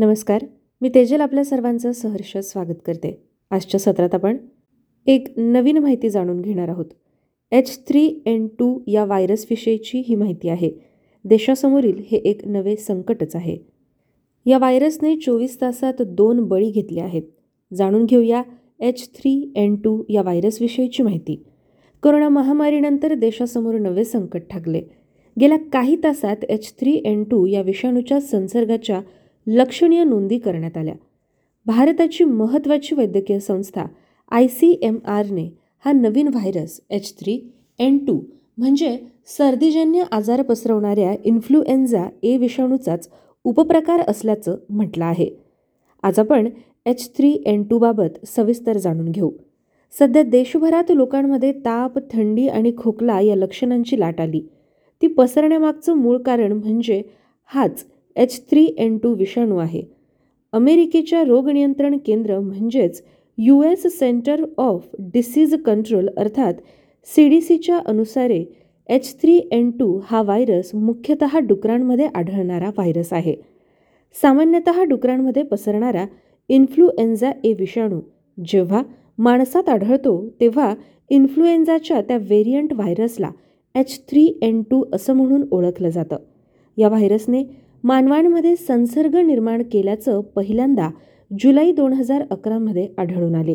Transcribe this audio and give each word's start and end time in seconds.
नमस्कार 0.00 0.44
मी 0.80 0.88
तेजल 0.88 1.20
आपल्या 1.20 1.44
सर्वांचं 1.44 1.92
सहर्ष 1.92 2.36
स्वागत 2.36 2.74
करते. 2.86 3.22
आजच्या 3.50 3.80
सत्रात 3.80 4.14
आपण 4.14 4.36
एक 5.06 5.26
नवीन 5.36 5.78
माहिती 5.78 6.10
जाणून 6.10 6.40
घेणार 6.40 6.68
आहोत. 6.68 6.84
एच 7.52 7.88
थ्री 7.88 8.22
एन 8.26 8.46
टू 8.46 8.80
या 8.86 9.04
व्हायरसविषयीची 9.04 10.02
ही 10.06 10.14
माहिती 10.14 10.48
आहे. 10.48 10.70
देशासमोरील 11.24 12.02
हे 12.10 12.16
एक 12.18 12.40
नवे 12.46 12.76
संकटच 12.76 13.36
आहे. 13.36 13.58
या 14.46 14.58
व्हायरसने 14.58 15.16
चोवीस 15.16 15.60
तासात 15.60 16.02
दोन 16.02 16.40
बळी 16.40 16.70
घेतले 16.70 17.00
आहेत. 17.00 17.22
जाणून 17.74 18.04
घेऊया 18.04 18.42
एच 18.80 19.10
थ्री 19.14 19.52
एन 19.56 19.76
टू 19.76 20.02
या 20.08 20.22
व्हायरसविषयीची 20.22 21.02
माहिती. 21.02 21.44
कोरोना 22.02 22.28
महामारीनंतर 22.28 23.14
देशासमोर 23.14 23.74
नवे 23.74 24.04
संकट 24.04 24.42
ठाकले. 24.50 24.82
गेल्या 25.40 25.58
काही 25.72 25.96
तासात 25.96 26.44
एच 26.48 26.74
थ्री 26.80 27.02
एन 27.04 27.24
टू 27.24 27.46
या 27.46 27.62
विषाणूच्या 27.62 28.20
संसर्गाच्या 28.20 29.00
लक्षणीय 29.52 30.04
नोंदी 30.04 30.38
करण्यात 30.38 30.76
आल्या. 30.76 30.94
भारताची 31.66 32.24
महत्त्वाची 32.24 32.94
वैद्यकीय 32.94 33.38
संस्था 33.38 33.84
आय 34.30 34.46
सी 34.48 34.78
एम 34.82 34.98
आरने 35.04 35.48
हा 35.84 35.92
नवीन 35.92 36.28
virus 36.28 36.80
H 36.90 37.18
three 37.18 37.38
N 37.78 37.98
two 37.98 38.20
म्हणजे 38.58 38.96
सर्दीजन्य 39.26 40.04
आजार 40.12 40.42
पसरवणाऱ्या 40.42 41.14
इन्फ्लुएन्झा 41.24 42.06
ए 42.22 42.36
विषाणूचाच 42.36 43.08
उपप्रकार 43.44 44.00
असल्याचं 44.08 44.56
म्हटलं 44.70 45.04
आहे. 45.04 45.28
आज 46.02 46.18
आपण 46.18 46.48
एच 46.86 47.16
थ्री 47.16 47.42
एन 47.46 47.62
टूबाबत 47.62 48.26
सविस्तर 48.26 48.76
जाणून 48.76 49.10
घेऊ. 49.10 49.30
सध्या 49.98 50.22
देशभरात 50.22 50.90
लोकांमध्ये 50.90 51.52
ताप 51.52 51.98
थंडी 52.12 52.48
आणि 52.48 52.72
खोकला 52.78 53.20
या 53.20 53.36
लक्षणांची 53.36 54.00
लाट 54.00 54.20
आली. 54.20 54.40
ती 55.02 55.06
पसरण्यामागचं 55.06 55.94
मूळ 55.94 56.18
कारण 56.18 56.52
म्हणजे 56.52 57.02
हाच 57.44 57.84
एच 58.16 58.40
थ्री 58.50 58.64
एन 58.78 58.96
टू 58.98 59.14
विषाणू 59.14 59.56
आहे. 59.56 59.82
अमेरिकेच्या 60.52 61.22
रोगनियंत्रण 61.24 61.96
केंद्र 62.06 62.38
म्हणजेच 62.38 63.02
U 63.38 63.62
S 63.62 63.86
centre 63.98 64.44
of 64.58 64.86
disease 65.12 65.54
control 65.66 66.08
अर्थात 66.16 66.54
सी 67.08 67.28
डी 67.28 67.40
सीच्या 67.40 67.78
अनुसारे 67.86 68.44
एच 68.88 69.14
थ्री 69.20 69.38
एन 69.52 69.70
टू 69.70 69.98
हा 70.04 70.22
व्हायरस 70.22 70.70
मुख्यतः 70.74 71.38
डुकरांमध्ये 71.38 72.06
आढळणारा 72.14 72.68
व्हायरस 72.68 73.12
आहे. 73.12 73.34
सामान्यतः 74.16 74.82
डुकरांमध्ये 74.84 75.42
पसरणारा 75.42 76.04
इन्फ्लुएन्झा 76.50 77.30
ए 77.44 77.52
विषाणू 77.52 78.00
जेव्हा 78.38 78.82
माणसात 79.18 79.68
आढळतो 79.68 80.14
तेव्हा 80.40 80.74
इन्फ्लुएन्झाच्या 81.10 82.00
त्या 82.00 82.16
व्हेरियंट 82.16 82.72
व्हायरसला 82.72 83.30
एच 83.74 83.98
थ्री 84.08 84.26
एन 84.42 84.62
टू 84.62 84.84
असं 84.92 85.14
म्हणून 85.14 85.42
ओळखलं 85.50 85.88
जातं. 85.88 86.16
या 86.78 86.88
व्हायरसने 86.88 87.42
मानवांमध्ये 87.84 88.54
संसर्ग 88.56 89.16
निर्माण 89.16 89.62
केल्याचं 89.62 90.20
पहिल्यांदा 90.36 90.88
जुलै 91.30 91.70
दोन 91.72 91.92
हजार 91.92 92.22
अकरामध्ये 92.30 92.86
आढळून 92.98 93.34
आले. 93.34 93.54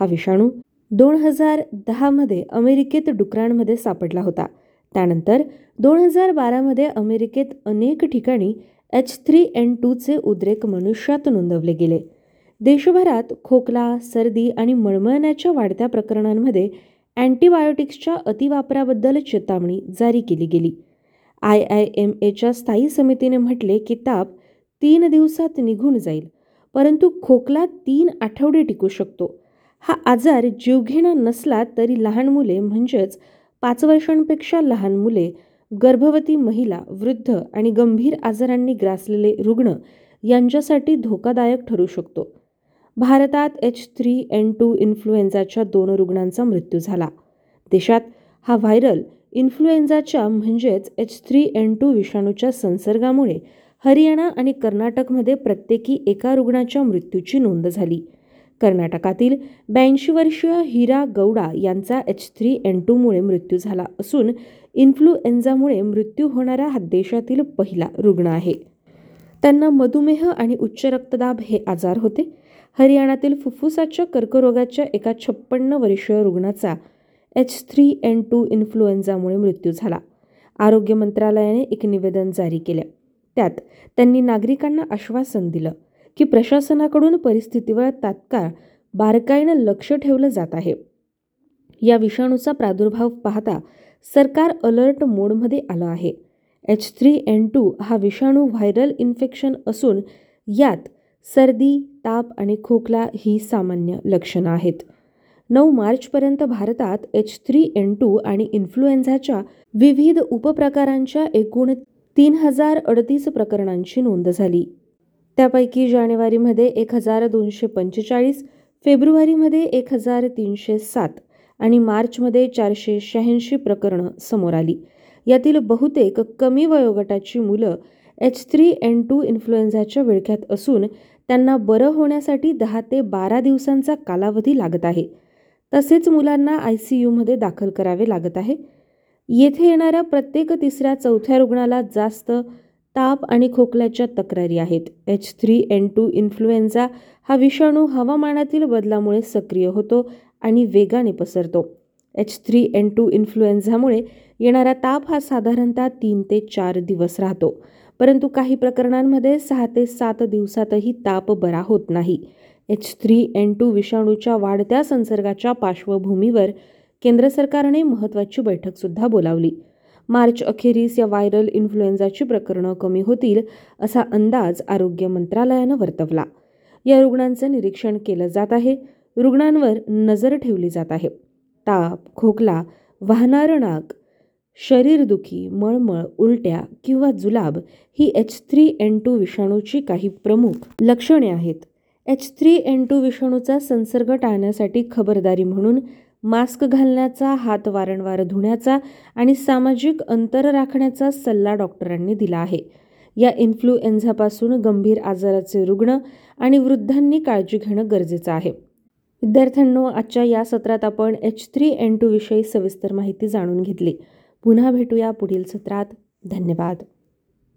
हा 0.00 0.06
विषाणू 0.06 0.48
दोन 0.90 1.14
हजार 1.16 1.60
दहामध्ये 1.86 2.42
अमेरिकेत 2.52 3.10
डुकरांमध्ये 3.10 3.76
सापडला 3.76 4.20
होता. 4.20 4.46
त्यानंतर 4.94 5.42
दोन 5.78 5.98
हजार 5.98 6.30
बारामध्ये 6.30 6.86
अमेरिकेत 6.86 7.54
अनेक 7.66 8.04
ठिकाणी 8.04 8.52
एच 8.92 9.18
थ्री 9.26 9.46
एन 9.54 9.74
टूचे 9.74 10.16
उद्रेक 10.16 10.66
मनुष्यात 10.66 11.28
नोंदवले 11.28 11.72
गेले. 11.72 11.98
देशभरात 12.60 13.32
खोकला 13.44 13.96
सर्दी 14.04 14.50
आणि 14.50 14.74
मळमळण्याच्या 14.74 15.52
वाढत्या 15.52 15.86
प्रकरणांमध्ये 15.86 16.68
अँटीबायोटिक्सच्या 17.16 18.16
अतिवापराबद्दल 18.26 19.18
चेतावणी 19.20 19.80
जारी 19.98 20.20
केली 20.20 20.46
गेली. 20.46 20.70
आय 21.42 21.62
आय 21.64 21.84
एम 21.96 22.10
एच्या 22.22 22.52
स्थायी 22.52 22.88
समितीने 22.88 23.36
म्हटले 23.36 23.78
की 23.78 23.94
ताप 24.06 24.28
तीन 24.82 25.06
दिवसात 25.10 25.58
निघून 25.58 25.98
जाईल 25.98 26.26
परंतु 26.74 27.10
खोकला 27.22 27.64
तीन 27.66 28.08
आठवडे 28.20 28.62
टिकू 28.62 28.88
शकतो. 28.88 29.26
हा 29.84 29.94
आजार 30.06 30.46
जीवघेणा 30.60 31.12
नसला 31.12 31.62
तरी 31.78 32.02
लहान 32.02 32.28
मुले 32.28 32.58
म्हणजेच 32.60 33.18
पाच 33.62 33.84
वर्षांपेक्षा 33.84 34.60
लहान 34.60 34.96
मुले 34.96 35.30
गर्भवती 35.82 36.36
महिला 36.36 36.80
वृद्ध 36.90 37.38
आणि 37.54 37.70
गंभीर 37.70 38.14
आजारांनी 38.22 38.74
ग्रासलेले 38.74 39.34
रुग्ण 39.44 39.72
यांच्यासाठी 40.22 40.94
धोकादायक 40.96 41.64
ठरू 41.68 41.86
शकतो. 41.86 42.28
भारतात 42.96 43.50
एच 43.62 43.88
थ्री 43.98 44.28
एन 44.30 44.52
टू 44.52 44.74
इन्फ्लुएन्झाच्या 44.76 45.64
दोन 45.64 45.90
रुग्णांचा 45.90 46.44
मृत्यू 46.44 46.80
झाला. 46.80 47.08
देशात 47.72 48.00
हा 48.48 48.56
व्हायरल 48.56 49.02
इन्फ्लुएन्झाच्या 49.32 50.28
म्हणजेच 50.28 50.90
एच 50.98 51.22
थ्री 51.28 51.52
एन 51.54 51.74
टू 51.74 51.92
विषाणूच्या 51.92 52.52
संसर्गामुळे 52.52 53.38
हरियाणा 53.84 54.28
आणि 54.36 54.52
कर्नाटकमध्ये 54.52 55.34
प्रत्येकी 55.34 56.04
एका 56.06 56.34
रुग्णाच्या 56.34 56.82
मृत्यूची 56.82 57.38
नोंद 57.38 57.66
झाली. 57.66 58.00
कर्नाटकातील 58.60 59.36
ब्याऐंशी 59.68 60.12
वर्षीय 60.12 60.62
हिरा 60.64 61.04
गौडा 61.16 61.50
यांचा 61.54 62.00
एच 62.08 62.32
थ्री 62.38 62.60
एन 62.64 62.80
टूमुळे 62.80 63.20
मृत्यू 63.20 63.58
झाला 63.58 63.84
असून 64.00 64.30
इन्फ्लुएन्झामुळे 64.74 65.82
मृत्यू 65.82 66.28
होणारा 66.28 66.66
हा 66.66 66.78
देशातील 66.78 67.40
पहिला 67.40 67.88
रुग्ण 67.98 68.26
आहे. 68.26 68.52
त्यांना 69.42 69.70
मधुमेह 69.70 70.30
आणि 70.30 70.56
उच्च 70.60 70.86
रक्तदाब 70.86 71.40
हे 71.40 71.58
आजार 71.66 71.98
होते. 71.98 72.30
हरियाणातील 72.78 73.34
फुफ्फुसाच्या 73.34 74.06
कर्करोगाच्या 74.06 74.84
एका 74.94 75.12
छप्पन्न 75.20 75.72
वर्षीय 75.72 76.22
रुग्णाचा 76.22 76.74
एच 77.36 77.64
थ्री 77.70 78.00
एन 78.02 78.22
टू 78.22 78.46
इन्फ्लुएन्झामुळे 78.50 79.36
मृत्यू 79.36 79.72
झाला. 79.72 79.98
आरोग्य 80.58 80.94
मंत्रालयाने 80.94 81.60
एक 81.60 81.86
निवेदन 81.86 82.30
जारी 82.30 82.58
केले. 82.58 82.82
त्यात 83.36 83.50
त्यांनी 83.96 84.20
नागरिकांना 84.20 84.82
आश्वासन 84.90 85.48
दिलं 85.50 85.72
की 86.16 86.24
प्रशासनाकडून 86.24 87.16
परिस्थितीवर 87.16 87.90
तात्काळ 88.02 88.48
बारकाईनं 88.94 89.54
लक्ष 89.54 89.92
ठेवलं 89.92 90.28
जात 90.28 90.54
आहे. 90.54 90.74
या 91.82 91.96
विषाणूचा 91.96 92.52
प्रादुर्भाव 92.52 93.08
पाहता 93.08 93.58
सरकार 94.14 94.52
अलर्ट 94.62 95.04
मोडमध्ये 95.04 95.60
आलं 95.70 95.84
आहे. 95.84 96.12
एच 96.68 96.92
थ्री 96.98 97.24
एन 97.26 97.46
टू 97.48 97.72
हा 97.80 97.96
विषाणू 97.96 98.46
व्हायरल 98.46 98.92
इन्फेक्शन 98.98 99.52
असून 99.66 100.00
यात 100.48 100.88
सर्दी 101.34 102.00
ताप 102.04 102.26
आणि 102.38 102.56
खोकला 102.64 103.06
ही 103.16 103.38
सामान्य 103.38 103.98
लक्षणं 104.04 104.50
आहेत. 104.50 104.82
नऊ 105.52 105.70
मार्चपर्यंत 105.70 106.42
भारतात 106.42 106.98
एच 107.14 107.38
थ्री 107.48 107.62
एन 107.76 107.92
टू 107.94 108.16
आणि 108.26 108.48
इन्फ्लुएन्झाच्या 108.52 109.40
विविध 109.74 110.18
उपप्रकारांच्या 110.20 111.24
एकूण 111.34 111.72
तीन 112.16 112.34
हजार 112.34 112.78
अडतीस 112.86 113.24
प्रकरणांची 113.24 114.00
नोंद 114.00 114.28
झाली. 114.28 114.64
त्यापैकी 115.38 115.88
जानेवारीमध्ये 115.88 116.66
एक 116.66 116.94
हजार 116.94 117.26
दोनशे 117.26 117.66
पंचेचाळीस 117.66 118.42
फेब्रुवारीमध्ये 118.84 119.62
एक 119.62 119.92
हजार 119.92 120.26
तीनशे 120.28 120.78
सात 120.78 121.20
आणि 121.60 121.78
मार्चमध्ये 121.78 122.48
चारशे 122.48 122.98
शहाऐंशी 123.02 123.56
प्रकरणं 123.56 124.08
समोर 124.20 124.54
आली. 124.54 124.76
यातील 125.26 125.58
बहुतेक 125.58 126.20
कमी 126.40 126.66
वयोगटाची 126.66 127.38
मुलं 127.38 127.76
एच 128.18 128.46
थ्री 128.52 128.72
एन 128.82 129.02
टू 129.02 129.22
इन्फ्लुएन्झाच्या 129.22 130.02
विळख्यात 130.02 130.52
असून 130.52 130.86
त्यांना 130.86 131.56
बरं 131.56 131.92
होण्यासाठी 131.94 132.52
दहा 132.52 132.80
ते 132.92 133.00
बारा 133.00 133.40
दिवसांचा 133.40 133.94
कालावधी 134.06 134.56
लागत 134.58 134.84
आहे. 134.84 135.06
तसेच 135.72 136.08
मुलांना 136.08 136.56
आय 136.56 136.76
सी 136.76 137.00
यूमध्ये 137.00 137.36
दाखल 137.36 137.70
करावे 137.70 138.08
लागत 138.08 138.36
आहे. 138.36 138.56
येथे 139.28 139.68
येणाऱ्या 139.68 140.00
प्रत्येक 140.00 140.52
तिसऱ्या 140.52 140.94
चौथ्या 140.94 141.38
रुग्णाला 141.38 141.80
जास्त 141.94 142.30
ताप 142.96 143.24
आणि 143.24 143.48
खोकल्याच्या 143.52 144.06
तक्रारी 144.18 144.58
आहेत. 144.58 144.80
H 145.06 145.34
three 145.42 145.62
N 145.70 145.86
two 145.88 146.08
influenza 146.10 146.86
हा 147.28 147.36
विषाणू 147.36 147.86
हवामानातील 147.86 148.64
बदलामुळे 148.64 149.20
सक्रिय 149.22 149.66
होतो 149.66 150.10
आणि 150.42 150.64
वेगाने 150.64 151.12
पसरतो. 151.12 151.66
एच 152.14 152.40
थ्री 152.46 152.70
एन 152.74 152.88
टू 152.88 153.10
इन्फ्लुएन्झामुळे 153.10 154.00
येणारा 154.40 154.72
ताप 154.72 155.10
हा 155.10 155.20
साधारणतः 155.20 155.88
तीन 155.88 156.22
ते 156.22 156.40
चार 156.56 156.78
दिवस 156.78 157.20
राहतो. 157.20 157.54
परंतु 158.00 158.28
काही 158.28 158.54
प्रकरणांमध्ये 158.54 159.38
सहा 159.38 159.66
ते 159.66 159.86
सात 159.86 160.22
दिवसातही 160.22 160.92
ताप 160.92 161.30
बरा 161.32 161.62
होत 161.66 161.90
नाही. 161.90 162.18
एच 162.68 162.96
थ्री 163.02 163.32
एन 163.34 163.52
टू 163.52 163.70
विषाणूच्या 163.70 164.36
वाढत्या 164.36 164.84
संसर्गाच्या 164.84 165.52
पार्श्वभूमीवर 165.52 166.50
केंद्र 167.02 167.28
सरकारने 167.28 167.82
महत्त्वाची 167.82 168.42
बैठकसुद्धा 168.42 169.06
बोलावली. 169.06 169.50
मार्च 170.08 170.42
अखेरीस 170.42 170.98
या 170.98 171.06
व्हायरल 171.06 171.48
इन्फ्लुएन्झाची 171.48 172.24
प्रकरणं 172.24 172.74
कमी 172.74 173.00
होतील 173.00 173.42
असा 173.80 174.00
अंदाज 174.12 174.62
आरोग्य 174.68 175.06
मंत्रालयानं 175.06 175.76
वर्तवला. 175.78 176.24
या 176.86 177.00
रुग्णांचं 177.02 177.52
निरीक्षण 177.52 177.98
केलं 178.06 178.28
जात 178.28 178.46
आहे. 178.50 178.76
रुग्णांवर 179.16 179.78
नजर 179.88 180.36
ठेवली 180.36 180.70
जात 180.70 180.92
आहे. 180.92 181.08
ताप 181.66 182.14
खोकला 182.16 182.62
वाहणारं 183.00 183.60
नाक 183.60 183.92
शरीरदुखी 184.68 185.48
मळमळ 185.48 186.02
उलट्या 186.18 186.60
किंवा 186.84 187.10
जुलाब 187.10 187.58
ही 187.98 188.12
एच 188.14 188.42
थ्री 188.50 188.76
एन 188.80 188.98
टू 188.98 189.16
विषाणूची 189.16 189.80
काही 189.80 190.08
प्रमुख 190.08 190.52
लक्षणे 190.80 191.30
आहेत. 191.30 191.54
एच 192.06 192.40
थ्री 192.40 192.54
एन 192.54 192.86
टू 192.86 193.00
विषाणूचा 193.00 193.58
संसर्ग 193.58 194.12
टाळण्यासाठी 194.12 194.84
खबरदारी 194.90 195.44
म्हणून 195.44 195.80
मास्क 196.22 196.64
घालण्याचा 196.64 197.34
हात 197.34 197.68
वारंवार 197.68 198.22
धुण्याचा 198.22 198.78
आणि 199.14 199.34
सामाजिक 199.34 200.02
अंतर 200.02 200.50
राखण्याचा 200.50 201.10
सल्ला 201.10 201.54
डॉक्टरांनी 201.54 202.14
दिला 202.14 202.38
आहे. 202.38 202.58
या 203.16 203.30
इन्फ्लुएन्झापासून 203.36 204.52
गंभीर 204.52 205.00
आजाराचे 205.00 205.64
रुग्ण 205.64 205.98
आणि 206.38 206.58
वृद्धांनी 206.58 207.20
काळजी 207.20 207.58
घेणं 207.58 207.86
गरजेचं 207.90 208.32
आहे. 208.32 208.50
विद्यार्थ्यांनो 209.22 209.84
आजच्या 209.84 210.24
या 210.24 210.44
सत्रात 210.44 210.84
आपण 210.84 211.14
एच 211.14 211.50
थ्री 211.54 211.68
एन 211.68 211.96
टू 211.96 212.08
विषयी 212.08 212.42
सविस्तर 212.42 212.92
माहिती 212.92 213.28
जाणून 213.28 213.60
घेतली. 213.60 213.96
पुन्हा 214.44 214.70
भेटूया 214.70 215.10
पुढील 215.10 215.42
सत्रात. 215.42 215.86
धन्यवाद. 216.30 216.76